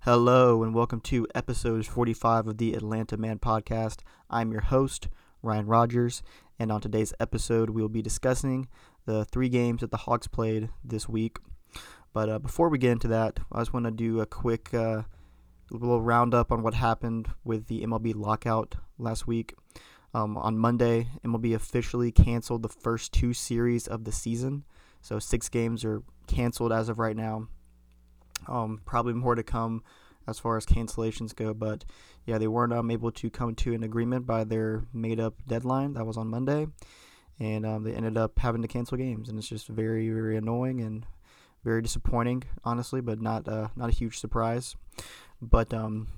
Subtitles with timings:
[0.00, 4.00] Hello, and welcome to episode 45 of the Atlanta Man Podcast.
[4.30, 5.08] I'm your host,
[5.42, 6.22] Ryan Rogers,
[6.58, 8.68] and on today's episode, we will be discussing
[9.04, 11.38] the three games that the Hawks played this week.
[12.14, 15.02] But uh, before we get into that, I just want to do a quick uh,
[15.70, 19.54] little roundup on what happened with the MLB lockout last week.
[20.14, 24.64] Um, on Monday, MLB officially canceled the first two series of the season.
[25.02, 27.48] So six games are canceled as of right now.
[28.46, 29.82] Um, probably more to come
[30.26, 31.84] as far as cancellations go, but
[32.26, 35.94] yeah, they weren't um, able to come to an agreement by their made-up deadline.
[35.94, 36.68] That was on Monday,
[37.38, 40.80] and um, they ended up having to cancel games, and it's just very, very annoying
[40.80, 41.04] and
[41.64, 44.76] very disappointing, honestly, but not uh, not a huge surprise.
[45.42, 46.08] But um,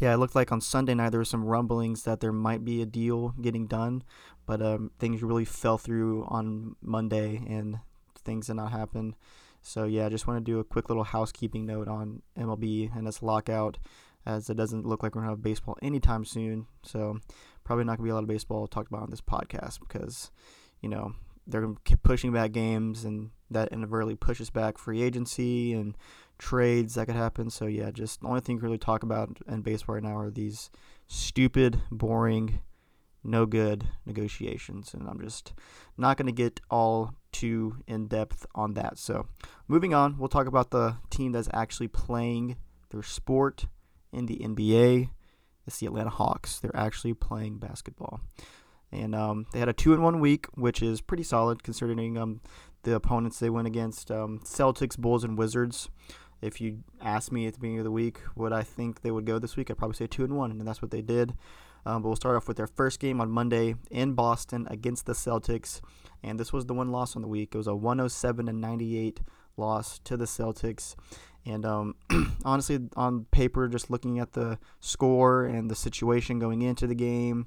[0.00, 2.80] yeah, it looked like on Sunday night there were some rumblings that there might be
[2.80, 4.02] a deal getting done,
[4.46, 7.78] but um, things really fell through on Monday, and
[8.24, 9.14] things did not happen.
[9.62, 13.06] So yeah, I just want to do a quick little housekeeping note on MLB and
[13.06, 13.76] its lockout,
[14.24, 16.66] as it doesn't look like we're gonna have baseball anytime soon.
[16.82, 17.18] So
[17.62, 20.30] probably not gonna be a lot of baseball talked about on this podcast because,
[20.80, 21.12] you know,
[21.46, 25.96] they're pushing back games, and that inadvertently pushes back free agency and
[26.40, 27.50] trades that could happen.
[27.50, 30.30] So yeah, just the only thing we really talk about in baseball right now are
[30.30, 30.70] these
[31.06, 32.60] stupid, boring
[33.22, 34.94] no good negotiations.
[34.94, 35.52] And I'm just
[35.96, 38.98] not going to get all too in depth on that.
[38.98, 39.26] So,
[39.68, 42.56] moving on, we'll talk about the team that's actually playing
[42.90, 43.66] their sport
[44.12, 45.10] in the NBA.
[45.66, 46.58] It's the Atlanta Hawks.
[46.58, 48.20] They're actually playing basketball.
[48.90, 52.40] And um, they had a two in one week, which is pretty solid considering um,
[52.82, 55.88] the opponents they went against um, Celtics, Bulls, and Wizards.
[56.40, 59.26] If you asked me at the beginning of the week what I think they would
[59.26, 61.34] go this week, I'd probably say two and one, and that's what they did.
[61.86, 65.14] Um, but we'll start off with their first game on Monday in Boston against the
[65.14, 65.80] Celtics,
[66.22, 67.54] and this was the one loss on the week.
[67.54, 69.20] It was a 107 to 98
[69.56, 70.94] loss to the Celtics.
[71.46, 71.94] And um,
[72.44, 77.46] honestly, on paper, just looking at the score and the situation going into the game,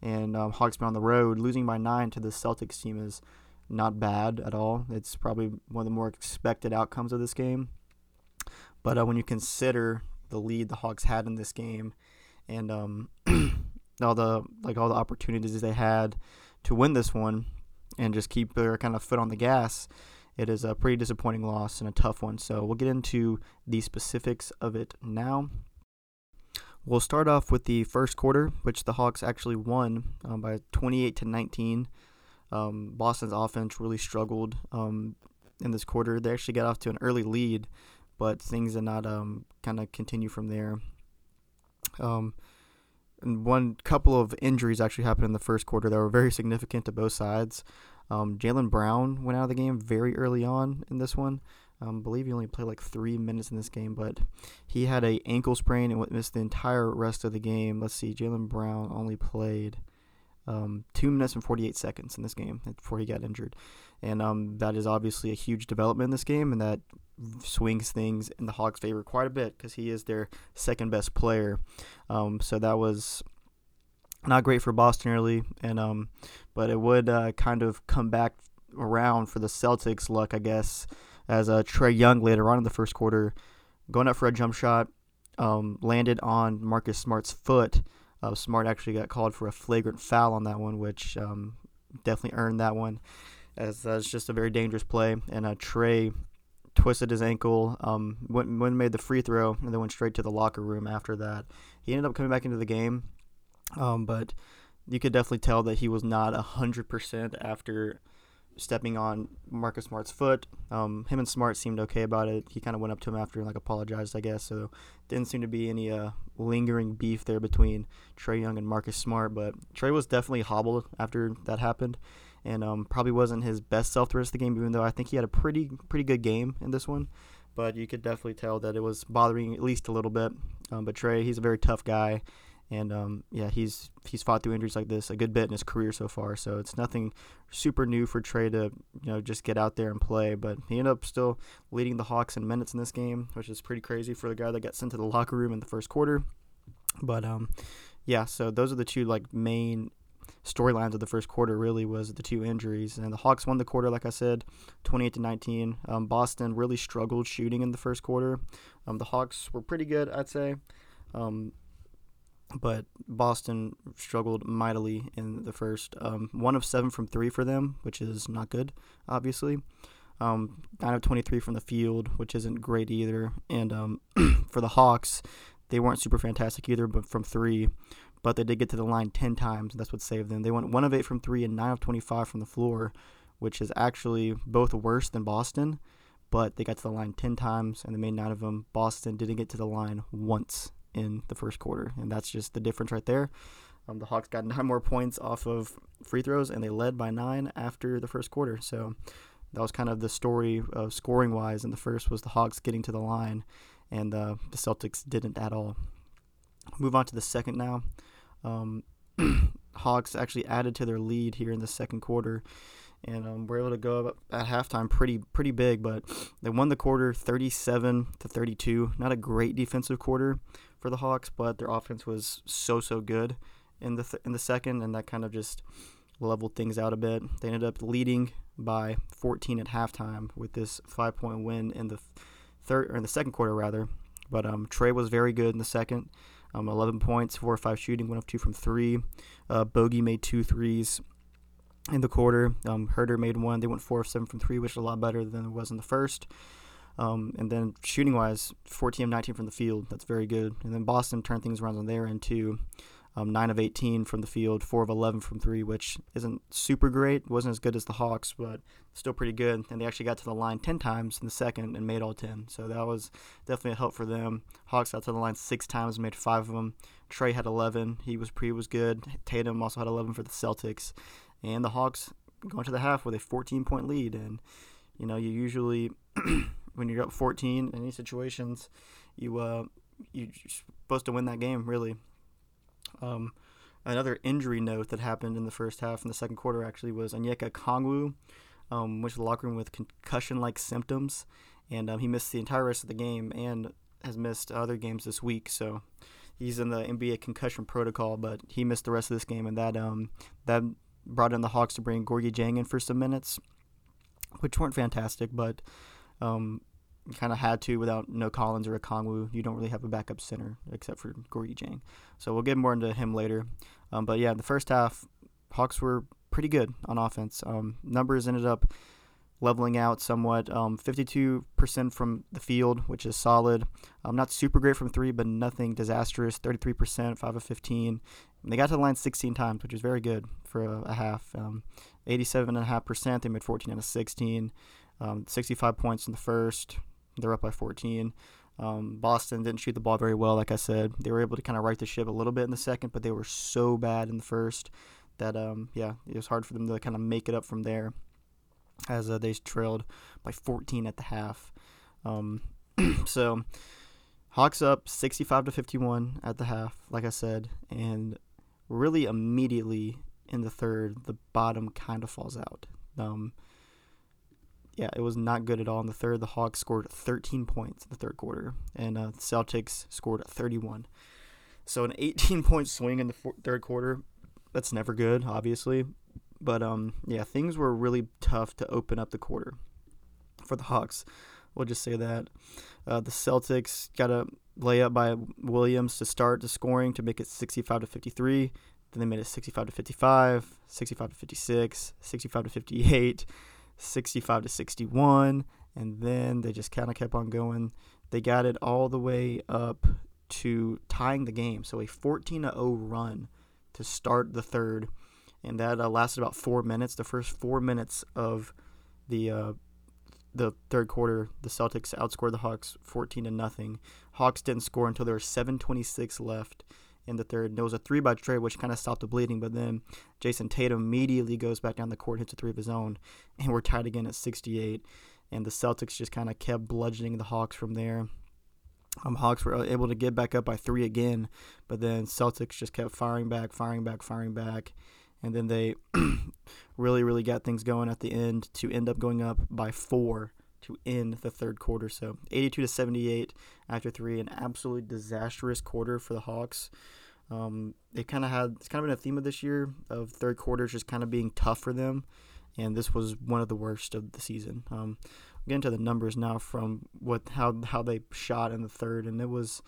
[0.00, 3.20] and um, Hawks on the road, losing by nine to the Celtics team is
[3.68, 4.86] not bad at all.
[4.90, 7.68] It's probably one of the more expected outcomes of this game.
[8.82, 11.94] But uh, when you consider the lead the Hawks had in this game,
[12.48, 13.08] and um,
[14.02, 16.16] all the like all the opportunities they had
[16.64, 17.46] to win this one
[17.98, 19.88] and just keep their kind of foot on the gas,
[20.36, 22.38] it is a pretty disappointing loss and a tough one.
[22.38, 25.50] So we'll get into the specifics of it now.
[26.84, 31.14] We'll start off with the first quarter, which the Hawks actually won um, by 28
[31.16, 31.86] to 19.
[32.50, 35.14] Um, Boston's offense really struggled um,
[35.62, 36.18] in this quarter.
[36.18, 37.68] They actually got off to an early lead,
[38.22, 40.78] but things did not um, kind of continue from there.
[41.98, 42.34] Um,
[43.20, 46.84] and one couple of injuries actually happened in the first quarter that were very significant
[46.84, 47.64] to both sides.
[48.10, 51.40] Um, Jaylen Brown went out of the game very early on in this one.
[51.80, 54.20] Um, I believe he only played like three minutes in this game, but
[54.68, 57.80] he had a ankle sprain and missed the entire rest of the game.
[57.80, 59.78] Let's see, Jaylen Brown only played
[60.46, 63.56] um, two minutes and 48 seconds in this game before he got injured.
[64.02, 66.80] And um, that is obviously a huge development in this game, and that
[67.44, 71.14] swings things in the Hawks' favor quite a bit because he is their second best
[71.14, 71.60] player.
[72.10, 73.22] Um, so that was
[74.26, 76.08] not great for Boston early, and um,
[76.54, 78.34] but it would uh, kind of come back
[78.76, 80.86] around for the Celtics' luck, I guess,
[81.28, 83.34] as uh, Trae Young later on in the first quarter,
[83.90, 84.88] going up for a jump shot,
[85.38, 87.82] um, landed on Marcus Smart's foot
[88.22, 91.56] uh, Smart actually got called for a flagrant foul on that one, which um,
[92.04, 93.00] definitely earned that one,
[93.56, 95.16] as that's just a very dangerous play.
[95.30, 96.14] And uh, Trae
[96.74, 100.22] twisted his ankle, um, went, went made the free throw, and then went straight to
[100.22, 101.46] the locker room after that.
[101.82, 103.04] He ended up coming back into the game,
[103.76, 104.34] um, but
[104.88, 108.00] you could definitely tell that he was not 100% after
[108.56, 110.46] stepping on Marcus Smart's foot.
[110.70, 112.44] Um, him and Smart seemed okay about it.
[112.50, 114.42] He kind of went up to him after and like apologized, I guess.
[114.42, 114.70] So
[115.08, 117.86] didn't seem to be any uh, lingering beef there between
[118.16, 119.34] Trae Young and Marcus Smart.
[119.34, 121.96] But Trae was definitely hobbled after that happened,
[122.44, 124.56] and um, probably wasn't his best self the rest of the game.
[124.56, 127.08] Even though I think he had a pretty pretty good game in this one,
[127.54, 130.32] but you could definitely tell that it was bothering at least a little bit.
[130.70, 132.22] Um, but Trae, he's a very tough guy
[132.72, 135.62] and um, yeah, he's he's fought through injuries like this a good bit in his
[135.62, 136.36] career so far.
[136.36, 137.12] So it's nothing
[137.50, 138.72] super new for Trae to
[139.02, 140.34] you know just get out there and play.
[140.34, 141.38] But he ended up still
[141.70, 144.50] leading the Hawks in minutes in this game, which is pretty crazy for the guy
[144.50, 146.22] that got sent to the locker room in the first quarter.
[147.02, 147.50] But um,
[148.06, 149.90] yeah, so those are the two like main
[150.44, 151.56] storylines of the first quarter.
[151.56, 154.44] Really was the two injuries, and the Hawks won the quarter, like I said,
[154.84, 155.76] 28 to 19.
[155.88, 158.40] Um, Boston really struggled shooting in the first quarter.
[158.86, 160.56] Um, the Hawks were pretty good, I'd say.
[161.14, 161.52] Um,
[162.60, 165.94] but Boston struggled mightily in the first.
[166.00, 168.72] Um, one of seven from three for them, which is not good,
[169.08, 169.58] obviously.
[170.20, 173.32] Um, nine of 23 from the field, which isn't great either.
[173.48, 174.00] And um,
[174.50, 175.22] for the Hawks,
[175.70, 177.68] they weren't super fantastic either, but from three.
[178.22, 179.74] But they did get to the line 10 times.
[179.74, 180.42] That's what saved them.
[180.42, 182.92] They went one of eight from three and nine of 25 from the floor,
[183.38, 185.80] which is actually both worse than Boston.
[186.30, 188.66] But they got to the line 10 times and they made nine of them.
[188.72, 192.60] Boston didn't get to the line once in the first quarter, and that's just the
[192.60, 193.30] difference right there.
[193.88, 197.10] Um, the Hawks got nine more points off of free throws, and they led by
[197.10, 198.58] nine after the first quarter.
[198.60, 198.94] So
[199.52, 201.64] that was kind of the story of scoring wise.
[201.64, 203.44] And the first was the Hawks getting to the line,
[203.90, 205.76] and uh, the Celtics didn't at all.
[206.78, 207.82] Move on to the second now.
[208.44, 208.82] Um,
[209.74, 212.42] Hawks actually added to their lead here in the second quarter,
[213.04, 215.82] and um, were able to go up at halftime pretty pretty big.
[215.82, 216.04] But
[216.42, 218.92] they won the quarter 37 to 32.
[218.98, 220.38] Not a great defensive quarter
[220.80, 223.36] for the Hawks, but their offense was so so good
[223.80, 225.62] in the th- in the second, and that kind of just
[226.20, 227.22] leveled things out a bit.
[227.40, 231.98] They ended up leading by 14 at halftime with this five point win in the
[232.64, 233.88] third or in the second quarter rather.
[234.30, 236.08] But um, Trae was very good in the second.
[236.54, 238.98] Um, 11 points, four or five shooting, one of two from three.
[239.48, 241.00] Uh, Bogey made two threes
[241.90, 242.54] in the quarter.
[242.66, 243.60] Um, Huerter made one.
[243.60, 245.70] They went four of seven from three, which is a lot better than it was
[245.70, 246.26] in the first.
[246.98, 249.86] Um, and then shooting wise, 14 of 19 from the field.
[249.88, 250.54] That's very good.
[250.62, 252.58] And then Boston turned things around on their end too.
[253.14, 256.88] Um, 9 of 18 from the field, 4 of 11 from 3, which isn't super
[256.88, 257.28] great.
[257.28, 258.62] Wasn't as good as the Hawks, but
[258.94, 259.64] still pretty good.
[259.68, 262.14] And they actually got to the line 10 times in the second and made all
[262.14, 262.46] 10.
[262.48, 263.10] So that was
[263.44, 264.42] definitely a help for them.
[264.66, 266.74] Hawks got to the line six times, and made five of them.
[267.10, 267.98] Trae had 11.
[268.04, 269.04] He was pretty was good.
[269.26, 270.94] Tatum also had 11 for the Celtics.
[271.42, 272.14] And the Hawks
[272.48, 274.14] going to the half with a 14 point lead.
[274.14, 274.40] And,
[274.98, 275.90] you know, you usually,
[276.74, 278.70] when you're up 14 in any situations,
[279.16, 279.64] you, uh,
[280.12, 281.96] you're supposed to win that game, really.
[283.00, 283.32] Um,
[283.84, 287.12] another injury note that happened in the first half in the second quarter actually was
[287.12, 288.14] Onyeka Okongwu,
[288.70, 291.26] um, went to the locker room with concussion-like symptoms,
[291.70, 293.72] and um, he missed the entire rest of the game and
[294.04, 295.48] has missed other games this week.
[295.48, 295.82] So
[296.38, 299.56] he's in the NBA concussion protocol, but he missed the rest of this game, and
[299.56, 300.10] that um,
[300.46, 300.62] that
[301.06, 303.38] brought in the Hawks to bring Gorgui Dieng in for some minutes,
[304.40, 305.62] which weren't fantastic, but
[306.20, 306.60] um,
[307.16, 309.32] kind of had to without no Collins or Okongwu.
[309.32, 311.80] You don't really have a backup center except for Gorgui Dieng.
[312.18, 313.46] So we'll get more into him later.
[313.90, 315.04] Um, but yeah, the first half,
[315.52, 317.42] Hawks were pretty good on offense.
[317.46, 318.72] Um, numbers ended up
[319.40, 320.48] leveling out somewhat.
[320.54, 323.64] Um, 52% from the field, which is solid.
[324.04, 326.38] Um, not super great from three, but nothing disastrous.
[326.38, 328.00] 33%, 5 of 15.
[328.42, 330.94] And they got to the line 16 times, which is very good for a, a
[330.94, 331.34] half.
[332.06, 334.52] 87.5%, um, they made 14 out of 16.
[335.00, 336.78] Um, 65 points in the first,
[337.18, 338.12] they're up by 14.
[338.58, 340.92] Um, Boston didn't shoot the ball very well, like I said.
[340.98, 342.92] They were able to kind of right the ship a little bit in the second,
[342.92, 344.70] but they were so bad in the first
[345.18, 347.62] that, um, yeah, it was hard for them to kind of make it up from
[347.62, 347.92] there
[348.88, 349.84] as uh, they trailed
[350.22, 351.52] by 14 at the half.
[352.04, 352.42] Um,
[353.06, 353.44] so,
[354.30, 358.18] Hawks up 65 to 51 at the half, like I said, and
[358.70, 362.66] really immediately in the third, the bottom kind of falls out.
[362.96, 363.34] Um,
[364.74, 366.20] yeah, it was not good at all in the third.
[366.20, 370.86] The Hawks scored 13 points in the third quarter, and uh, the Celtics scored 31.
[371.66, 374.00] So an 18 point swing in the four- third quarter,
[374.52, 375.84] that's never good, obviously.
[376.40, 379.54] But um, yeah, things were really tough to open up the quarter
[380.44, 381.04] for the Hawks.
[381.54, 382.30] We'll just say that.
[382.86, 384.26] Uh, the Celtics got a
[384.58, 388.52] layup by Williams to start the scoring to make it 65 to 53.
[388.92, 393.26] Then they made it 65 to 55, 65 to 56, 65 to 58.
[393.76, 397.72] 65 to 61, and then they just kind of kept on going.
[398.10, 399.86] They got it all the way up
[400.28, 403.28] to tying the game, so a 14 0 run
[403.74, 404.88] to start the third,
[405.42, 406.94] and that uh, lasted about four minutes.
[406.94, 408.52] The first four minutes of
[409.08, 409.52] the uh,
[410.34, 413.78] the third quarter, the Celtics outscored the Hawks 14 to nothing.
[414.12, 416.64] Hawks didn't score until there were 7:26 left
[417.06, 417.56] in the third.
[417.56, 419.82] There was a three by Trae, which kind of stopped the bleeding, but then
[420.20, 422.98] Jayson Tatum immediately goes back down the court, hits a three of his own,
[423.38, 424.84] and we're tied again at 68.
[425.30, 428.08] And the Celtics just kind of kept bludgeoning the Hawks from there.
[429.06, 431.28] Um, Hawks were able to get back up by three again,
[431.66, 434.74] but then Celtics just kept firing back, firing back, firing back.
[435.22, 435.76] And then they
[436.76, 440.32] really, really got things going at the end to end up going up by four
[440.62, 441.88] to end the third quarter.
[441.88, 443.32] So 82 to 78
[443.68, 446.70] after three, an absolutely disastrous quarter for the Hawks.
[447.30, 450.10] Um, they kind of had it's kind of been a theme of this year of
[450.10, 452.04] third quarters just kind of being tough for them,
[452.58, 454.64] and this was one of the worst of the season.
[454.70, 454.98] Um,
[455.48, 459.20] get into the numbers now from what how how they shot in the third, and
[459.20, 459.62] it was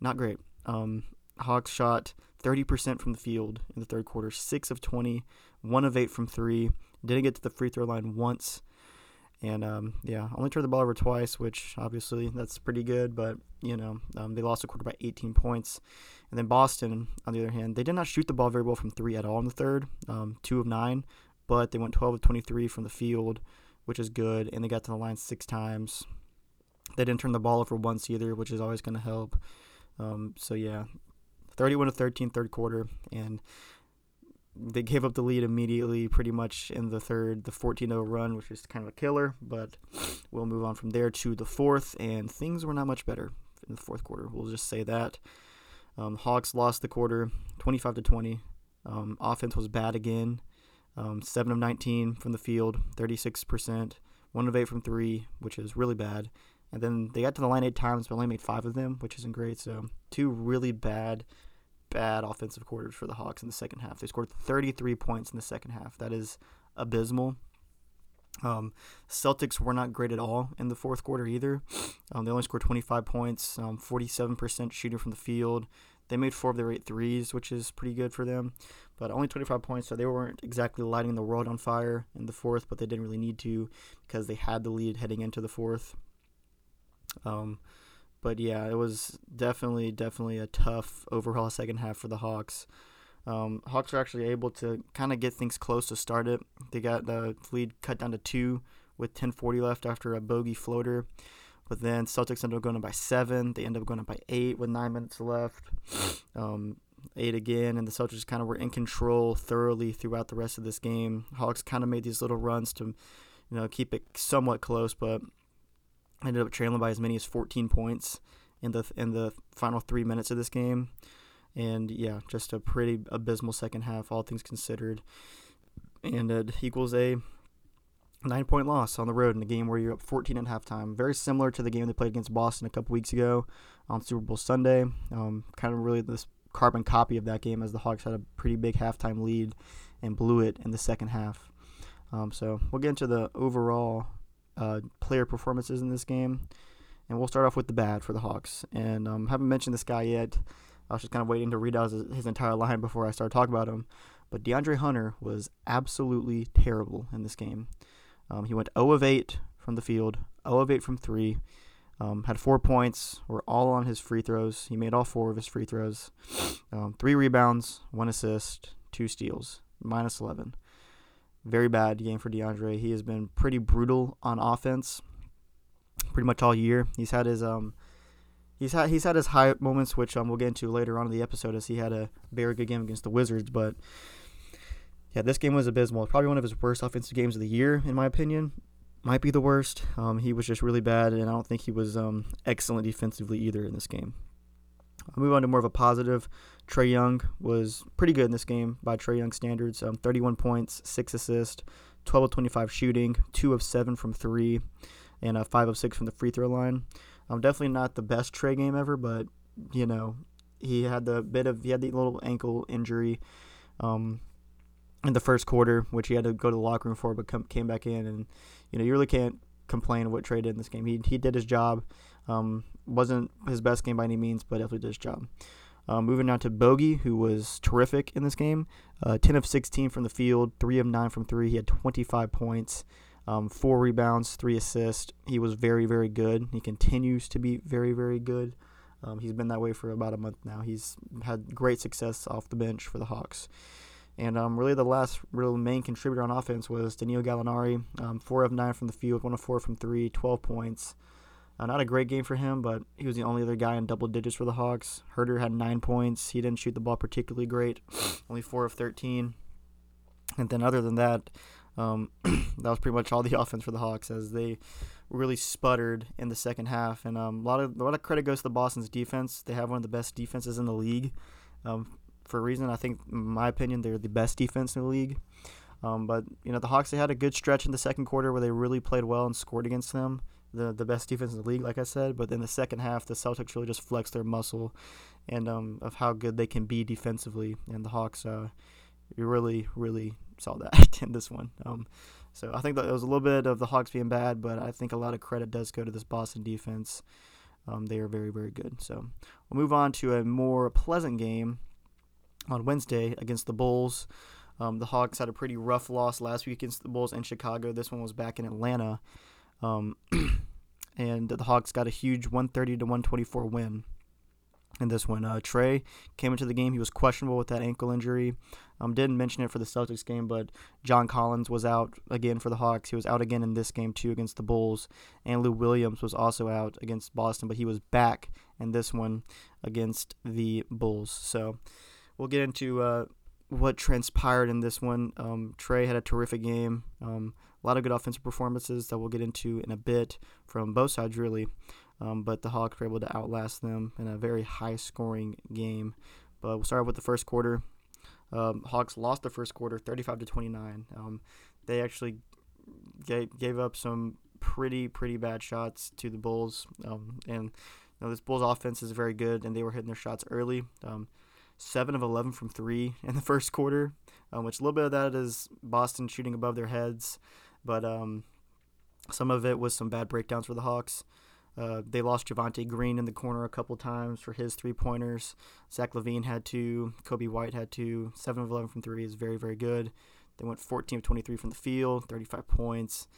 [0.00, 0.38] not great.
[0.66, 1.04] Um,
[1.38, 5.22] Hawks shot 30% from the field in the third quarter, 6 of 20,
[5.62, 6.70] 1 of 8 from 3.
[7.04, 8.62] Didn't get to the free throw line once.
[9.42, 13.14] And um, yeah, only turned the ball over twice, which obviously that's pretty good.
[13.14, 15.80] But you know, um, they lost the quarter by 18 points.
[16.30, 18.76] And then Boston, on the other hand, they did not shoot the ball very well
[18.76, 21.04] from three at all in the third, um, two of nine,
[21.46, 23.40] but they went 12 of 23 from the field,
[23.84, 24.48] which is good.
[24.52, 26.04] And they got to the line six times.
[26.96, 29.36] They didn't turn the ball over once either, which is always going to help.
[29.98, 30.84] Um, so yeah,
[31.56, 33.40] 31 to 13 third quarter, and
[34.56, 38.50] they gave up the lead immediately, pretty much in the third, the 14-0 run, which
[38.50, 39.34] is kind of a killer.
[39.40, 39.76] But
[40.30, 43.32] we'll move on from there to the fourth, and things were not much better
[43.68, 44.28] in the fourth quarter.
[44.30, 45.18] We'll just say that.
[45.96, 48.40] Um, Hawks lost the quarter, 25 to 20.
[48.86, 50.40] Um, offense was bad again.
[50.96, 53.92] Um, 7 of 19 from the field, 36%.
[54.32, 56.30] 1 of 8 from 3, which is really bad.
[56.72, 58.96] And then they got to the line eight times, but only made five of them,
[59.00, 59.58] which isn't great.
[59.58, 61.24] So, two really bad
[61.90, 63.98] bad offensive quarters for the Hawks in the second half.
[63.98, 65.98] They scored 33 points in the second half.
[65.98, 66.38] That is
[66.76, 67.36] abysmal.
[68.42, 68.72] Um,
[69.08, 71.62] Celtics were not great at all in the fourth quarter either.
[72.12, 75.66] Um, they only scored 25 points, um, 47% shooting from the field.
[76.08, 78.52] They made four of their eight threes, which is pretty good for them,
[78.98, 79.88] but only 25 points.
[79.88, 83.04] So they weren't exactly lighting the world on fire in the fourth, but they didn't
[83.04, 83.70] really need to
[84.06, 85.94] because they had the lead heading into the fourth.
[87.24, 87.60] Um,
[88.22, 92.66] but yeah, it was definitely, definitely a tough overall second half for the Hawks.
[93.26, 96.40] Um, Hawks were actually able to kind of get things close to start it.
[96.70, 98.62] They got the lead cut down to two
[98.96, 101.06] with 10:40 left after a bogey floater.
[101.68, 103.52] But then Celtics ended up going up by seven.
[103.52, 105.70] They ended up going up by eight with nine minutes left.
[106.34, 106.78] Um,
[107.16, 110.64] eight again, and the Celtics kind of were in control thoroughly throughout the rest of
[110.64, 111.26] this game.
[111.36, 115.22] Hawks kind of made these little runs to, you know, keep it somewhat close, but
[116.24, 118.20] ended up trailing by as many as 14 points
[118.62, 120.88] in the in the final three minutes of this game,
[121.54, 125.02] and yeah, just a pretty abysmal second half, all things considered,
[126.04, 127.16] and it equals a
[128.24, 130.96] nine point loss on the road in a game where you're up 14 at halftime.
[130.96, 133.46] Very similar to the game they played against Boston a couple weeks ago
[133.88, 134.82] on Super Bowl Sunday.
[135.10, 138.20] Um, kind of really this carbon copy of that game as the Hawks had a
[138.36, 139.54] pretty big halftime lead
[140.02, 141.50] and blew it in the second half.
[142.12, 144.06] Um, so we'll get into the overall
[144.60, 146.48] uh, player performances in this game.
[147.08, 148.64] And we'll start off with the bad for the Hawks.
[148.72, 150.38] And um, haven't mentioned this guy yet.
[150.88, 153.10] I was just kind of waiting to read out his, his entire line before I
[153.10, 153.86] started talking about him.
[154.30, 157.66] But DeAndre Hunter was absolutely terrible in this game.
[158.30, 161.38] Um, he went 0 of 8 from the field, 0 of 8 from 3.
[162.00, 164.66] Um, had four points, were all on his free throws.
[164.68, 166.10] He made all four of his free throws.
[166.72, 170.54] Um, three rebounds, one assist, two steals, minus 11
[171.44, 172.78] very bad game for DeAndre.
[172.78, 175.00] He has been pretty brutal on offense,
[176.12, 176.88] pretty much all year.
[176.96, 177.74] He's had his um,
[178.58, 181.12] he's had he's had his high moments, which um we'll get into later on in
[181.12, 183.50] the episode, as he had a very good game against the Wizards.
[183.50, 183.74] But
[185.14, 186.06] yeah, this game was abysmal.
[186.06, 188.52] Probably one of his worst offensive games of the year, in my opinion.
[189.02, 189.84] Might be the worst.
[189.96, 193.38] Um, he was just really bad, and I don't think he was um excellent defensively
[193.38, 194.14] either in this game.
[195.16, 196.28] I'll move on to more of a positive.
[196.66, 199.82] Trae Young was pretty good in this game by Trae Young standards.
[199.82, 201.62] Um, 31 points, 6 assists,
[202.04, 204.60] 12 of 25 shooting, 2 of 7 from 3,
[205.22, 206.84] and uh, 5 of 6 from the free throw line.
[207.28, 209.26] Um, definitely not the best Trae game ever, but,
[209.72, 210.16] you know,
[210.58, 213.20] he had the bit of, he had the little ankle injury
[213.80, 214.20] um,
[215.04, 217.48] in the first quarter, which he had to go to the locker room for, but
[217.48, 218.06] came back in.
[218.06, 218.26] And,
[218.70, 220.86] you know, you really can't complain what Trae did in this game.
[220.86, 221.82] He, he did his job.
[222.28, 225.26] Um, wasn't his best game by any means, but definitely did his job.
[225.88, 228.66] Uh, moving on to Bogey, who was terrific in this game.
[229.02, 231.50] Uh, 10 of 16 from the field, 3 of 9 from 3.
[231.50, 232.84] He had 25 points,
[233.26, 235.12] um, 4 rebounds, 3 assists.
[235.26, 236.48] He was very, very good.
[236.52, 238.54] He continues to be very, very good.
[239.02, 240.60] Um, he's been that way for about a month now.
[240.60, 243.48] He's had great success off the bench for the Hawks.
[244.18, 247.82] And um, really, the last real main contributor on offense was Danilo Gallinari.
[247.98, 250.94] Um, 4 of 9 from the field, 1 of 4 from 3, 12 points.
[251.60, 253.84] Uh, not a great game for him, but he was the only other guy in
[253.84, 255.02] double digits for the Hawks.
[255.14, 256.30] Huerter had nine points.
[256.30, 257.80] He didn't shoot the ball particularly great,
[258.30, 259.34] only four of 13.
[260.38, 261.28] And then, other than that,
[261.76, 264.58] um, that was pretty much all the offense for the Hawks as they
[265.10, 267.04] really sputtered in the second half.
[267.04, 269.42] And um, a lot of a lot of credit goes to the Boston's defense.
[269.42, 271.12] They have one of the best defenses in the league.
[271.66, 274.88] Um, for a reason, I think, in my opinion, they're the best defense in the
[274.88, 275.18] league.
[275.82, 278.32] Um, but you know, the Hawks they had a good stretch in the second quarter
[278.32, 281.48] where they really played well and scored against them the the best defense in the
[281.48, 282.16] league, like I said.
[282.16, 284.74] But in the second half, the Celtics really just flexed their muscle,
[285.28, 287.56] and um, of how good they can be defensively.
[287.72, 288.48] And the Hawks, uh,
[289.16, 291.50] you really really saw that in this one.
[291.64, 291.86] Um,
[292.32, 294.58] so I think that it was a little bit of the Hawks being bad, but
[294.58, 297.02] I think a lot of credit does go to this Boston defense.
[297.68, 298.80] Um, they are very very good.
[298.80, 299.06] So
[299.48, 301.58] we'll move on to a more pleasant game.
[302.48, 304.06] on Wednesday against the Bulls.
[304.58, 307.72] Um, the Hawks had a pretty rough loss last week against the Bulls in Chicago.
[307.72, 309.00] This one was back in Atlanta.
[309.62, 309.96] Um,
[310.96, 313.84] and the Hawks got a huge 130 to 124 win
[314.80, 315.24] in this one.
[315.24, 315.82] Uh, Trae
[316.16, 316.72] came into the game.
[316.72, 318.34] He was questionable with that ankle injury.
[318.80, 320.50] Um, didn't mention it for the Celtics game, but
[320.82, 322.90] John Collins was out again for the Hawks.
[322.90, 324.88] He was out again in this game too against the Bulls,
[325.24, 329.22] and Lou Williams was also out against Boston, but he was back in this one
[329.62, 331.10] against the Bulls.
[331.10, 331.58] So
[332.16, 333.04] we'll get into uh,
[333.50, 335.12] what transpired in this one.
[335.18, 336.84] Um, Trae had a terrific game.
[337.02, 340.72] Um, a lot of good offensive performances that we'll get into in a bit from
[340.72, 341.46] both sides, really.
[342.00, 345.94] Um, but the Hawks were able to outlast them in a very high scoring game.
[346.40, 347.62] But we'll start with the first quarter.
[348.32, 350.86] Um, Hawks lost the first quarter, 35 to 29.
[350.96, 351.20] Um,
[351.66, 352.16] they actually
[353.06, 357.50] gave, gave up some pretty pretty bad shots to the Bulls, um, and you
[358.00, 360.64] know, this Bulls offense is very good, and they were hitting their shots early.
[360.82, 361.08] Um,
[361.58, 363.92] seven of 11 from three in the first quarter,
[364.32, 367.18] um, which a little bit of that is Boston shooting above their heads,
[367.64, 368.24] but um,
[369.10, 371.04] some of it was some bad breakdowns for the Hawks.
[371.58, 375.34] Uh, they lost Javonte Green in the corner a couple times for his three pointers.
[375.72, 376.94] Zach LaVine had two.
[377.04, 378.12] Coby White had two.
[378.14, 379.90] 7 of 11 from three is very, very good.
[380.38, 383.08] They went 14 of 23 from the field, 35 points.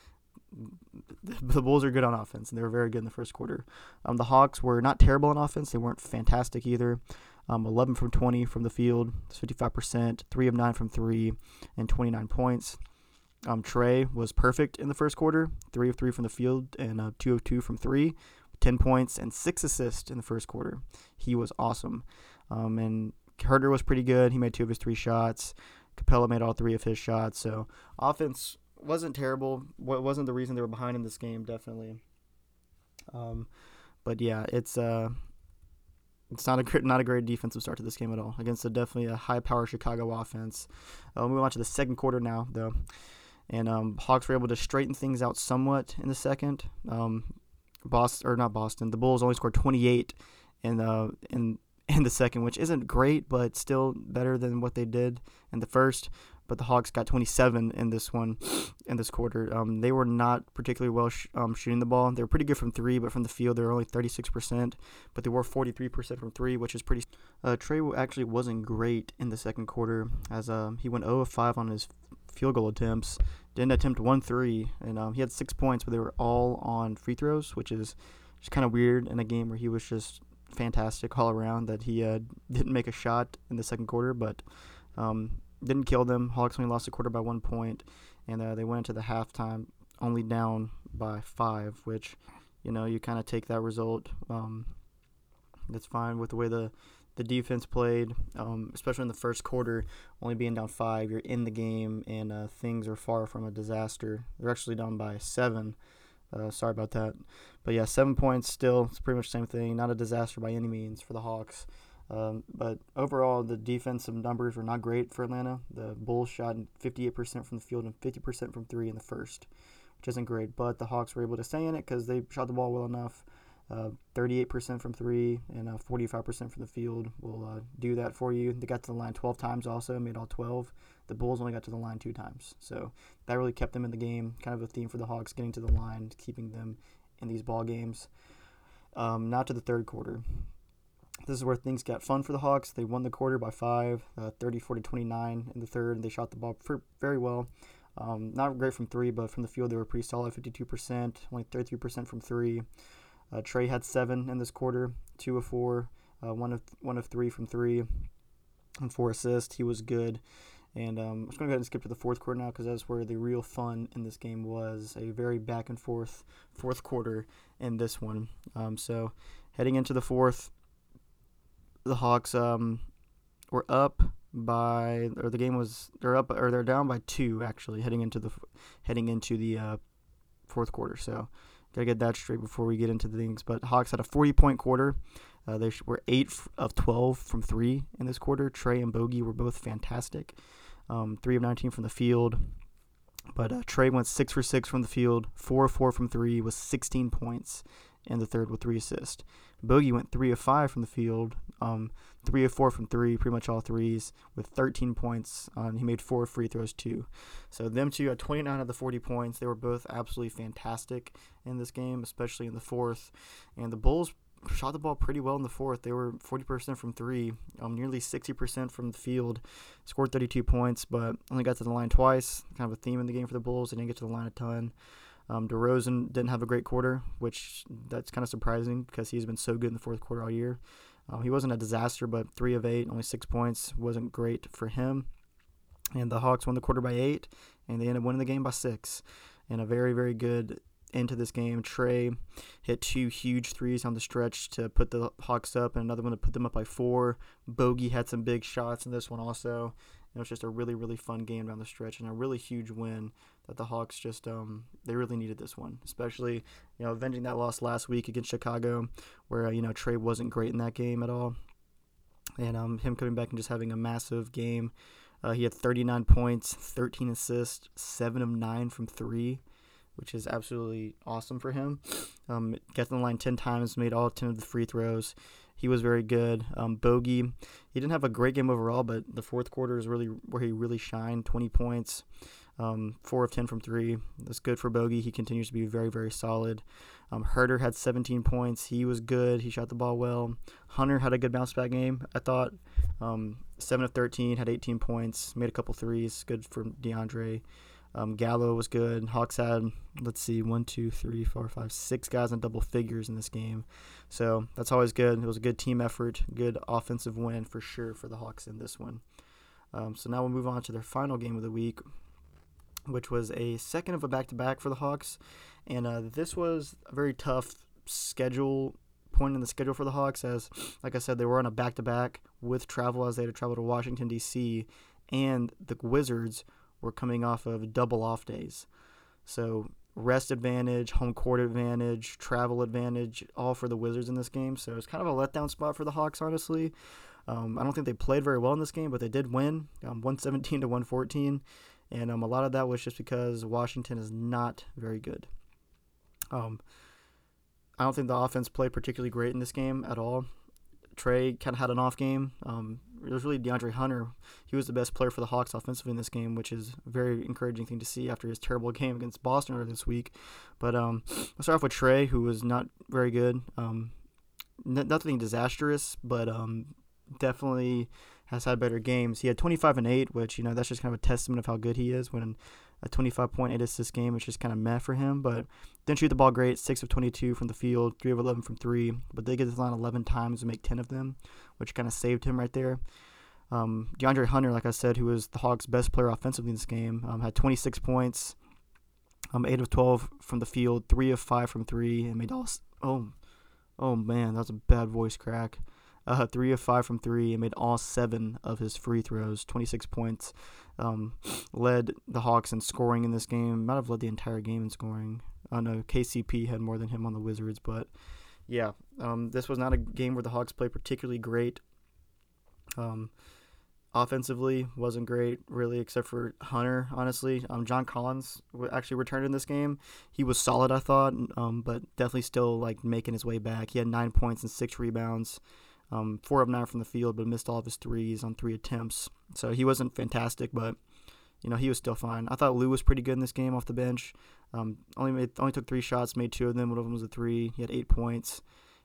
[1.23, 3.65] The Bulls are good on offense, and they were very good in the first quarter.
[4.05, 5.71] Um, the Hawks were not terrible on offense.
[5.71, 7.01] They weren't fantastic either.
[7.49, 11.33] Um, 11 from 20 from the field, 55%, 3 of 9 from 3,
[11.77, 12.79] and 29 points.
[13.47, 17.01] Um, Trae was perfect in the first quarter, three of three from the field and
[17.01, 18.15] uh, two of two from three,
[18.61, 20.79] 10 points and six assists in the first quarter.
[21.17, 22.05] He was awesome.
[22.51, 24.33] Um, and Huerter was pretty good.
[24.33, 25.55] He made two of his three shots.
[25.97, 27.39] Capela made all three of his shots.
[27.41, 27.67] So
[27.99, 29.65] offense wasn't terrible.
[29.77, 32.03] What wasn't the reason they were behind in this game, definitely.
[33.13, 33.49] Um,
[34.05, 35.09] but yeah, it's uh,
[36.31, 38.65] it's not a great, not a great defensive start to this game at all against
[38.65, 40.69] a definitely a high power Chicago offense.
[41.17, 42.75] Uh, we move on to the second quarter now, though
[43.51, 46.65] and um, Hawks were able to straighten things out somewhat in the second.
[46.89, 47.25] Um,
[47.85, 50.15] Boston or not Boston, the Bulls only scored 28
[50.63, 54.85] in the in in the second, which isn't great, but still better than what they
[54.85, 55.21] did
[55.53, 56.09] in the first.
[56.49, 58.37] But the Hawks got 27 in this one,
[58.87, 59.55] in this quarter.
[59.57, 62.11] Um, they were not particularly well sh- um, shooting the ball.
[62.13, 64.75] They were pretty good from three, but from the field they were only 36%.
[65.15, 67.05] But they were 43% from three, which is pretty.
[67.43, 71.29] Uh, Trae actually wasn't great in the second quarter, as uh, he went 0 of
[71.29, 71.89] 5 on his
[72.33, 73.19] field goal attempts.
[73.55, 76.97] Didn't attempt one three, and um, he had six points, but they were all on
[76.97, 77.95] free throws, which is
[78.41, 81.67] just kind of weird in a game where he was just fantastic all around.
[81.67, 84.43] That he uh, didn't make a shot in the second quarter, but
[84.97, 86.31] um, didn't kill them.
[86.31, 87.85] Hawks only lost the quarter by one point,
[88.27, 89.67] and uh, they went into the halftime
[90.01, 92.17] only down by five, which
[92.63, 94.09] you know you kind of take that result.
[94.31, 94.67] Um,
[95.69, 96.71] that's fine with the way the
[97.17, 99.85] the defense played, um, especially in the first quarter,
[100.21, 101.11] only being down five.
[101.11, 104.25] You're in the game, and uh, things are far from a disaster.
[104.39, 105.77] They're actually down by seven.
[106.33, 107.15] Uh, sorry about that.
[107.65, 108.89] But yeah, seven points still.
[108.91, 109.77] It's pretty much the same thing.
[109.77, 111.67] Not a disaster by any means for the Hawks.
[112.11, 115.61] Um, but overall, the defensive numbers were not great for Atlanta.
[115.73, 119.47] The Bulls shot 58% from the field and 50% from three in the first,
[119.99, 120.57] which isn't great.
[120.57, 122.87] But the Hawks were able to stay in it because they shot the ball well
[122.87, 123.25] enough.
[123.73, 128.31] Uh, 38% from three and uh, 45% from the field will uh, do that for
[128.31, 128.53] you.
[128.53, 130.71] They got to the line 12 times also, made all 12.
[131.07, 132.55] The Bulls only got to the line two times.
[132.61, 132.93] So
[133.27, 134.35] that really kept them in the game.
[134.43, 136.77] Kind of a theme for the Hawks, getting to the line, keeping them
[137.23, 138.09] in these ball games.
[138.95, 140.21] Um, now to the third quarter.
[141.27, 142.73] This is where things got fun for the Hawks.
[142.73, 146.03] They won the quarter by five, uh, 34 to 29 in the third.
[146.03, 146.59] They shot the ball
[147.01, 147.49] very well.
[147.97, 151.45] Um, not great from three, but from the field they were pretty solid, 52%, only
[151.45, 152.63] 33% from three.
[153.33, 155.89] Uh, Trae had seven in this quarter, two of four,
[156.25, 157.85] uh, one of one of three from three,
[158.81, 159.57] and four assists.
[159.57, 160.21] He was good.
[160.75, 162.47] And um, I'm just going to go ahead and skip to the fourth quarter now
[162.47, 164.97] because that's where the real fun in this game was.
[164.99, 167.27] A very back and forth fourth quarter
[167.61, 168.29] in this one.
[168.57, 169.13] Um, so
[169.53, 170.51] heading into the fourth,
[171.85, 172.81] the Hawks um,
[173.51, 177.83] were up by, or the game was they're up or they're down by two actually
[177.83, 178.31] heading into the
[178.85, 179.77] heading into the uh,
[180.49, 180.97] fourth quarter.
[180.97, 181.29] So
[181.75, 183.43] Gotta get that straight before we get into things.
[183.43, 184.97] But Hawks had a 40 point quarter.
[185.47, 188.49] Uh, they were 8 of 12 from 3 in this quarter.
[188.51, 190.35] Trae and Bogey were both fantastic.
[190.89, 192.37] Um, 3 of 19 from the field.
[193.35, 196.41] But uh, Trae went 6 for 6 from the field, 4 of 4 from 3,
[196.41, 197.63] with 16 points
[198.07, 199.23] in the third with 3 assists.
[199.63, 201.93] Bogey went 3 of 5 from the field, um,
[202.25, 205.49] three of four from three, pretty much all threes, with 13 points.
[205.57, 207.07] Um, he made four free throws too.
[207.51, 209.39] So them two had 29 of the 40 points.
[209.39, 211.13] They were both absolutely fantastic
[211.45, 213.13] in this game, especially in the fourth.
[213.57, 214.13] And the Bulls
[214.53, 215.83] shot the ball pretty well in the fourth.
[215.83, 219.41] They were 40% from three, um, nearly 60% from the field,
[219.85, 222.45] scored 32 points, but only got to the line twice.
[222.59, 223.71] Kind of a theme in the game for the Bulls.
[223.71, 224.73] They didn't get to the line a ton.
[225.29, 229.37] Um, DeRozan didn't have a great quarter, which that's kind of surprising because he's been
[229.37, 230.59] so good in the fourth quarter all year.
[231.09, 234.69] Um, he wasn't a disaster, but three of eight, only six points, wasn't great for
[234.69, 235.07] him.
[235.95, 237.29] And the Hawks won the quarter by eight,
[237.69, 239.03] and they ended up winning the game by six.
[239.51, 240.61] And a very, very good
[240.95, 241.63] end to this game.
[241.63, 242.17] Trae
[242.63, 246.13] hit two huge threes on the stretch to put the Hawks up, and another one
[246.13, 247.19] to put them up by four.
[247.47, 249.75] Bogey had some big shots in this one also.
[250.15, 252.71] It was just a really, really fun game down the stretch and a really huge
[252.71, 253.13] win
[253.47, 256.45] that the Hawks just um, they really needed this one, especially
[256.79, 258.89] you know avenging that loss last week against Chicago,
[259.29, 261.35] where uh, you know Trae wasn't great in that game at all,
[262.39, 264.73] and um, him coming back and just having a massive game.
[265.25, 269.39] Uh, he had 39 points, 13 assists, seven of nine from three
[269.97, 271.81] which is absolutely awesome for him.
[272.29, 275.15] Um, got to the line 10 times, made all 10 of the free throws.
[275.63, 276.45] He was very good.
[276.57, 277.23] Um, Bogey,
[277.71, 280.51] he didn't have a great game overall, but the fourth quarter is really where he
[280.51, 282.03] really shined 20 points,
[282.59, 283.97] um, 4 of 10 from 3.
[284.19, 285.01] That's good for Bogey.
[285.01, 286.65] He continues to be very, very solid.
[287.13, 288.67] Um, Huerter had 17 points.
[288.67, 289.43] He was good.
[289.43, 290.37] He shot the ball well.
[290.67, 292.53] Hunter had a good bounce back game, I thought.
[293.01, 296.25] Um, 7 of 13, had 18 points, made a couple threes.
[296.27, 297.41] Good for DeAndre.
[297.95, 299.11] Um, Gallo was good.
[299.11, 303.17] Hawks had, let's see, one, two, three, four, five, six guys in double figures in
[303.17, 303.65] this game.
[304.09, 305.23] So that's always good.
[305.23, 308.59] It was a good team effort, good offensive win for sure for the Hawks in
[308.59, 309.01] this one.
[309.75, 311.81] Um, so now we'll move on to their final game of the week,
[312.87, 315.19] which was a second of a back to back for the Hawks.
[315.67, 317.55] And uh, this was a very tough
[317.87, 318.75] schedule
[319.13, 320.49] point in the schedule for the Hawks, as,
[320.83, 323.29] like I said, they were on a back to back with travel as they had
[323.29, 324.67] to travel to Washington, D.C.,
[325.11, 326.45] and the Wizards
[326.83, 328.67] were coming off of double off days.
[329.25, 334.57] So rest advantage, home court advantage, travel advantage, all for the Wizards in this game.
[334.57, 336.73] So it's kind of a letdown spot for the Hawks, honestly.
[337.29, 339.69] Um, I don't think they played very well in this game, but they did win,
[339.85, 341.41] um, 117 to 114,
[341.91, 345.29] and um, a lot of that was just because Washington is not very good.
[346.33, 346.59] Um,
[347.79, 350.25] I don't think the offense played particularly great in this game at all.
[351.03, 352.33] Trae kind of had an off game.
[352.45, 354.09] Um, it was really DeAndre Hunter.
[354.47, 356.91] He was the best player for the Hawks offensively in this game, which is a
[356.91, 360.13] very encouraging thing to see after his terrible game against Boston earlier this week.
[360.59, 363.41] But um, let's start off with Trae, who was not very good.
[363.59, 363.91] Um,
[364.65, 366.67] n- nothing disastrous, but um,
[367.19, 367.89] definitely
[368.27, 369.21] has had better games.
[369.21, 371.47] He had 25 and 8, which, you know, that's just kind of a testament of
[371.47, 372.37] how good he is when
[372.83, 375.23] a 25.8 assist game which is just kind of meh for him.
[375.23, 375.47] But
[375.87, 376.59] didn't shoot the ball great.
[376.59, 378.93] 6 of 22 from the field, 3 of 11 from 3.
[379.13, 381.17] But they get the line 11 times and make 10 of them,
[381.59, 382.79] which kind of saved him right there.
[383.51, 386.65] Um, DeAndre Hunter, like I said, who was the Hawks' best player offensively in this
[386.65, 388.35] game, um, had 26 points,
[389.35, 392.47] um, 8 of 12 from the field, 3 of 5 from 3, and made all.
[392.83, 393.13] Oh,
[393.79, 395.59] oh man, that's a bad voice crack.
[396.07, 399.87] Uh, three of five from three and made all seven of his free throws, 26
[399.87, 400.33] points.
[400.79, 401.15] Um,
[401.53, 403.67] led the Hawks in scoring in this game.
[403.67, 405.21] Might have led the entire game in scoring.
[405.51, 407.89] I know KCP had more than him on the Wizards, but
[408.49, 411.61] yeah, um, this was not a game where the Hawks played particularly great.
[412.77, 413.11] Um,
[413.95, 418.41] offensively wasn't great really except for hunter honestly um, john collins
[418.73, 419.79] actually returned in this game
[420.11, 423.79] he was solid i thought um, but definitely still like making his way back he
[423.79, 425.41] had nine points and six rebounds
[425.93, 428.55] um, four of nine from the field, but missed all of his threes on three
[428.55, 429.09] attempts.
[429.35, 430.75] So he wasn't fantastic, but
[431.43, 432.27] you know he was still fine.
[432.31, 434.15] I thought Lou was pretty good in this game off the bench.
[434.55, 436.71] Um, only made only took three shots, made two of them.
[436.71, 437.53] One of them was a three.
[437.57, 438.41] He had eight points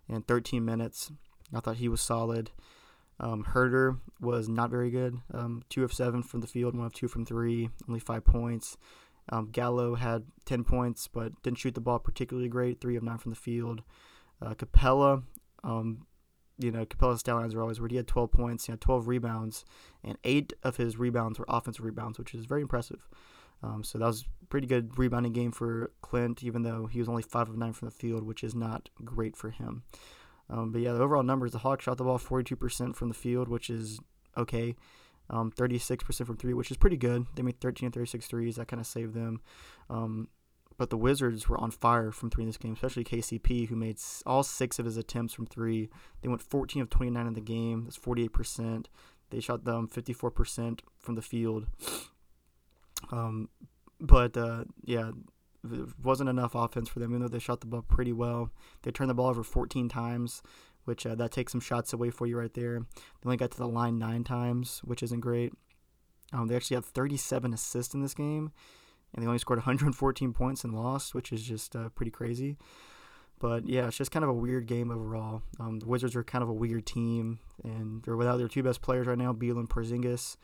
[0.10, 1.12] and 13 minutes.
[1.54, 2.52] I thought he was solid.
[3.20, 5.18] Um, Huerter was not very good.
[5.34, 8.78] Um, two of seven from the field, one of two from three, only five points.
[9.30, 12.80] Um, Gallo had 10 points, but didn't shoot the ball particularly great.
[12.80, 13.82] Three of nine from the field.
[14.42, 15.24] Uh, Capela
[15.64, 16.06] um,
[16.58, 19.08] you know, Capela's stat lines are always where he had 12 points, he had 12
[19.08, 19.66] rebounds,
[20.04, 23.08] and eight of his rebounds were offensive rebounds, which is very impressive.
[23.64, 27.24] Um, so that was pretty good rebounding game for Clint, even though he was only
[27.24, 29.84] five of nine from the field, which is not great for him.
[30.50, 33.48] Um, but yeah, the overall numbers: the Hawks shot the ball 42% from the field,
[33.48, 34.00] which is
[34.38, 34.76] okay.
[35.30, 37.26] Um, 36% from three, which is pretty good.
[37.36, 38.56] They made 13 of 36 threes.
[38.56, 39.42] That kind of saved them.
[39.90, 40.30] Um,
[40.78, 43.98] but the Wizards were on fire from three in this game, especially KCP, who made
[44.26, 45.90] all six of his attempts from three.
[46.22, 47.84] They went 14 of 29 in the game.
[47.86, 48.86] That's 48%.
[49.30, 51.68] They shot them 54% from the field.
[53.12, 53.50] Um,
[54.02, 55.12] but uh, yeah,
[55.64, 58.50] it wasn't enough offense for them, even though they shot the ball pretty well.
[58.82, 60.42] They turned the ball over 14 times,
[60.86, 62.80] which uh, that takes some shots away for you right there.
[62.80, 65.54] They only got to the line nine times, which isn't great.
[66.34, 68.52] Um, they actually had 37 assists in this game
[69.14, 72.58] and they only scored 114 points and lost, which is just uh, pretty crazy.
[73.40, 75.44] But yeah, it's just kind of a weird game overall.
[75.60, 78.82] Um, the Wizards are kind of a weird team, and they're without their two best
[78.82, 80.38] players right now, Beal and Porzingis.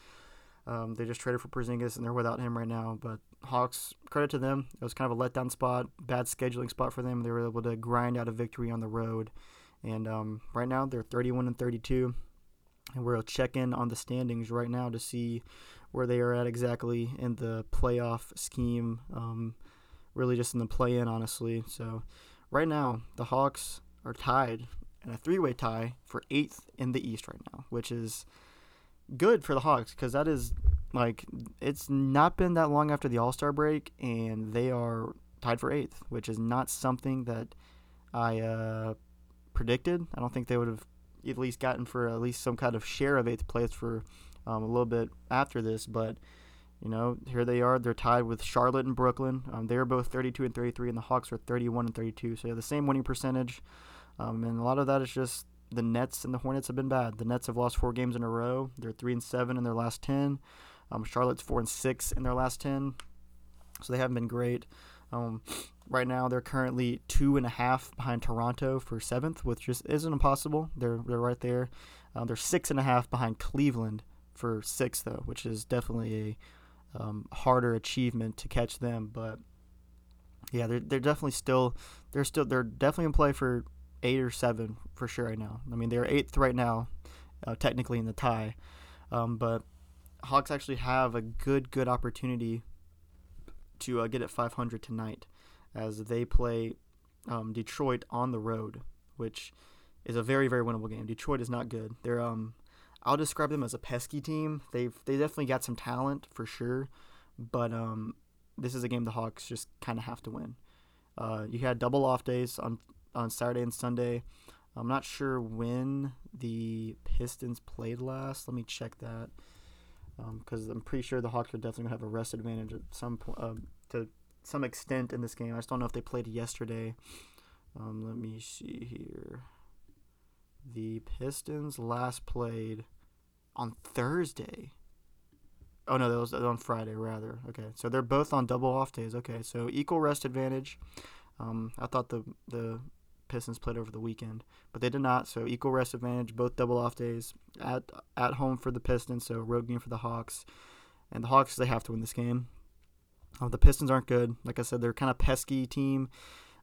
[0.65, 2.97] Um, they just traded for Porzingis, and they're without him right now.
[3.01, 4.67] But Hawks, credit to them.
[4.73, 7.23] It was kind of a letdown spot, bad scheduling spot for them.
[7.23, 9.31] They were able to grind out a victory on the road,
[9.83, 12.13] and um, right now they're 31 and 32.
[12.95, 15.41] And we'll check in on the standings right now to see
[15.93, 18.99] where they are at exactly in the playoff scheme.
[19.13, 19.55] Um,
[20.15, 21.63] really, just in the play-in, honestly.
[21.67, 22.03] So
[22.51, 24.67] right now, the Hawks are tied
[25.05, 28.25] in a three-way tie for eighth in the East right now, which is
[29.15, 30.53] good for the Hawks because that is
[30.93, 31.25] like
[31.61, 35.71] it's not been that long after the All Star break, and they are tied for
[35.71, 37.53] eighth, which is not something that
[38.13, 38.93] I uh,
[39.53, 40.07] predicted.
[40.15, 40.85] I don't think they would have
[41.27, 44.03] at least gotten for at least some kind of share of eighth place for
[44.45, 46.17] um, a little bit after this, but.
[46.81, 47.79] You know, here they are.
[47.79, 49.43] They're tied with Charlotte and Brooklyn.
[49.53, 52.35] Um, they're both 32 and 33, and the Hawks are 31 and 32.
[52.35, 53.61] So they have the same winning percentage.
[54.19, 56.89] Um, and a lot of that is just the Nets and the Hornets have been
[56.89, 57.17] bad.
[57.17, 58.69] The Nets have lost four games in a row.
[58.77, 60.39] They're three and seven in their last ten.
[60.91, 62.95] Um, Charlotte's four and six in their last ten,
[63.81, 64.65] so they haven't been great.
[65.11, 65.41] Um,
[65.89, 70.13] right now, they're currently two and a half behind Toronto for seventh, which just isn't
[70.13, 70.69] impossible.
[70.75, 71.69] They're they're right there.
[72.15, 76.37] Um, they're six and a half behind Cleveland for sixth, though, which is definitely
[76.95, 79.09] a um, harder achievement to catch them.
[79.11, 79.39] But
[80.51, 81.75] yeah, they're they're definitely still
[82.11, 83.65] they're still they're definitely in play for
[84.03, 85.61] eight or seven for sure right now.
[85.71, 86.89] I mean, they're eighth right now,
[87.45, 88.55] uh, technically in the tie,
[89.11, 89.63] um, but
[90.25, 92.61] Hawks actually have a good good opportunity
[93.79, 95.25] to uh, get at 500 tonight,
[95.75, 96.73] as they play
[97.27, 98.81] um, Detroit on the road,
[99.17, 99.51] which
[100.05, 101.05] is a very very winnable game.
[101.05, 101.95] Detroit is not good.
[102.03, 102.53] They're um,
[103.03, 104.61] I'll describe them as a pesky team.
[104.71, 106.89] They've they definitely got some talent for sure,
[107.37, 108.15] but um,
[108.57, 110.55] this is a game the Hawks just kind of have to win.
[111.17, 112.79] Uh, you had double off days on
[113.13, 114.23] on Saturday and Sunday.
[114.75, 118.47] I'm not sure when the Pistons played last.
[118.47, 119.29] Let me check that
[120.39, 122.81] because um, I'm pretty sure the Hawks are definitely gonna have a rest advantage at
[122.91, 123.53] some point uh,
[123.89, 124.07] to
[124.43, 125.53] some extent in this game.
[125.53, 126.95] I just don't know if they played yesterday.
[127.79, 129.41] Um, let me see here.
[130.73, 132.85] The Pistons last played
[133.55, 134.71] on Thursday.
[135.87, 137.39] Oh no, that was on Friday rather.
[137.49, 139.13] Okay, so they're both on double off days.
[139.13, 140.79] Okay, so equal rest advantage.
[141.39, 142.79] Um, I thought the the
[143.27, 145.27] Pistons played over the weekend, but they did not.
[145.27, 147.83] So equal rest advantage, both double off days at
[148.15, 149.25] at home for the Pistons.
[149.25, 150.45] So road game for the Hawks,
[151.11, 152.47] and the Hawks they have to win this game.
[153.41, 154.35] Um, the Pistons aren't good.
[154.43, 156.09] Like I said, they're kind of pesky team.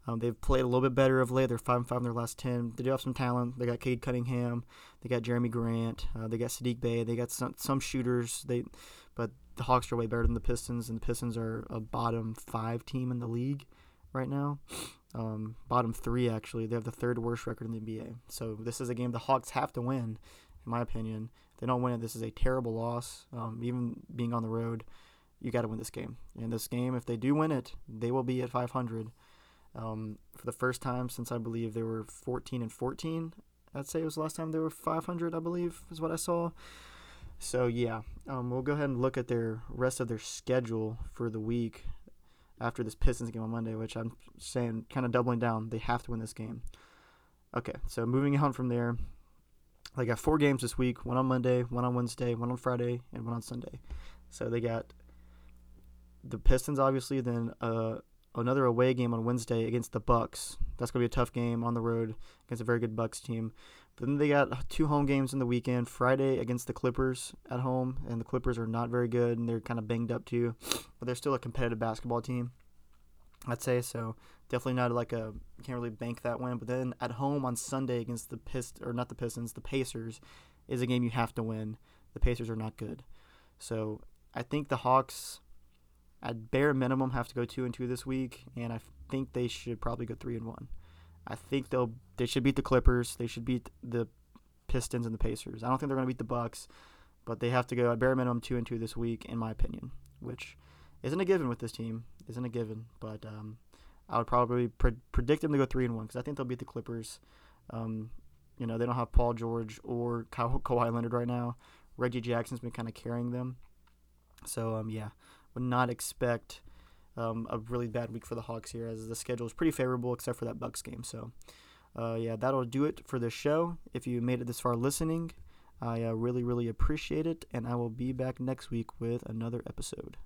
[0.07, 1.49] Um, they've played a little bit better of late.
[1.49, 2.73] They're five and five in their last ten.
[2.77, 3.59] They do have some talent.
[3.59, 4.65] They got Cade Cunningham.
[5.03, 6.07] They got Jerami Grant.
[6.19, 7.05] Uh, they got Saddiq Bey.
[7.05, 8.45] They got some some shooters.
[8.49, 8.65] They,
[9.15, 12.35] but the Hawks are way better than the Pistons, and the Pistons are a bottom
[12.35, 13.67] five team in the league
[14.13, 14.59] right now.
[15.15, 16.67] Um, bottom three, actually.
[16.67, 18.17] They have the third worst record in the NBA.
[18.29, 20.19] So this is a game the Hawks have to win,
[20.65, 21.31] in my opinion.
[21.55, 23.27] If they don't win it, this is a terrible loss.
[23.33, 24.85] Um, even being on the road,
[25.41, 26.17] you got to win this game.
[26.41, 29.11] And this game, if they do win it, they will be at 500
[29.74, 33.33] um, for the first time since I believe they were 14 and 14.
[33.74, 36.16] I'd say it was the last time they were 500, I believe, is what I
[36.16, 36.50] saw.
[37.38, 41.30] So yeah, um, we'll go ahead and look at their rest of their schedule for
[41.30, 41.87] the week
[42.61, 45.70] after this Pistons game on Monday, which I'm saying kind of doubling down.
[45.70, 46.62] They have to win this game.
[47.56, 48.96] Okay, so moving on from there,
[49.96, 53.00] they got four games this week: one on Monday, one on Wednesday, one on Friday,
[53.12, 53.80] and one on Sunday.
[54.28, 54.92] So they got
[56.22, 57.96] the Pistons, obviously, then uh,
[58.35, 60.57] another away game on Wednesday against the Bucks.
[60.79, 62.14] That's gonna be a tough game on the road
[62.47, 63.53] against a very good Bucks team.
[63.97, 65.88] But then they got two home games in the weekend.
[65.88, 69.61] Friday against the Clippers at home, and the Clippers are not very good, and they're
[69.61, 70.55] kind of banged up too.
[70.99, 72.53] But they're still a competitive basketball team,
[73.47, 73.83] I'd say.
[73.83, 74.16] So
[74.49, 76.57] definitely not like a can't really bank that win.
[76.57, 80.21] But then at home on Sunday against the Pist or not the Pistons, the Pacers
[80.66, 81.77] is a game you have to win.
[82.14, 83.03] The Pacers are not good,
[83.59, 84.01] so
[84.35, 85.40] I think the Hawks
[86.22, 88.80] at bare minimum have to go two and two this week, and I
[89.11, 90.68] think they should probably go three and one.
[91.26, 93.16] I think they'll they should beat the Clippers.
[93.16, 94.09] They should beat the
[94.68, 95.62] Pistons and the Pacers.
[95.62, 96.68] I don't think they're going to beat the Bucks,
[97.24, 99.50] but they have to go at bare minimum two and two this week, in my
[99.50, 100.56] opinion, which
[101.02, 102.04] isn't a given with this team.
[102.28, 103.59] Isn't a given, but um,
[104.09, 106.46] I would probably pre- predict them to go three and one because I think they'll
[106.46, 107.20] beat the Clippers.
[107.70, 108.11] Um,
[108.59, 111.56] you know, they don't have Paul George or Ka- Kawhi Leonard right now.
[111.96, 113.56] Reggie Jackson's been kind of carrying them,
[114.46, 115.09] so um, yeah,
[115.55, 116.61] would not expect
[117.17, 120.15] um, a really bad week for the Hawks here, as the schedule is pretty favorable
[120.15, 121.03] except for that Bucks game.
[121.05, 121.33] So,
[121.99, 123.79] uh, yeah, that'll do it for this show.
[123.93, 125.33] If you made it this far listening,
[125.83, 129.63] I uh, really, really appreciate it, and I will be back next week with another
[129.67, 130.17] episode.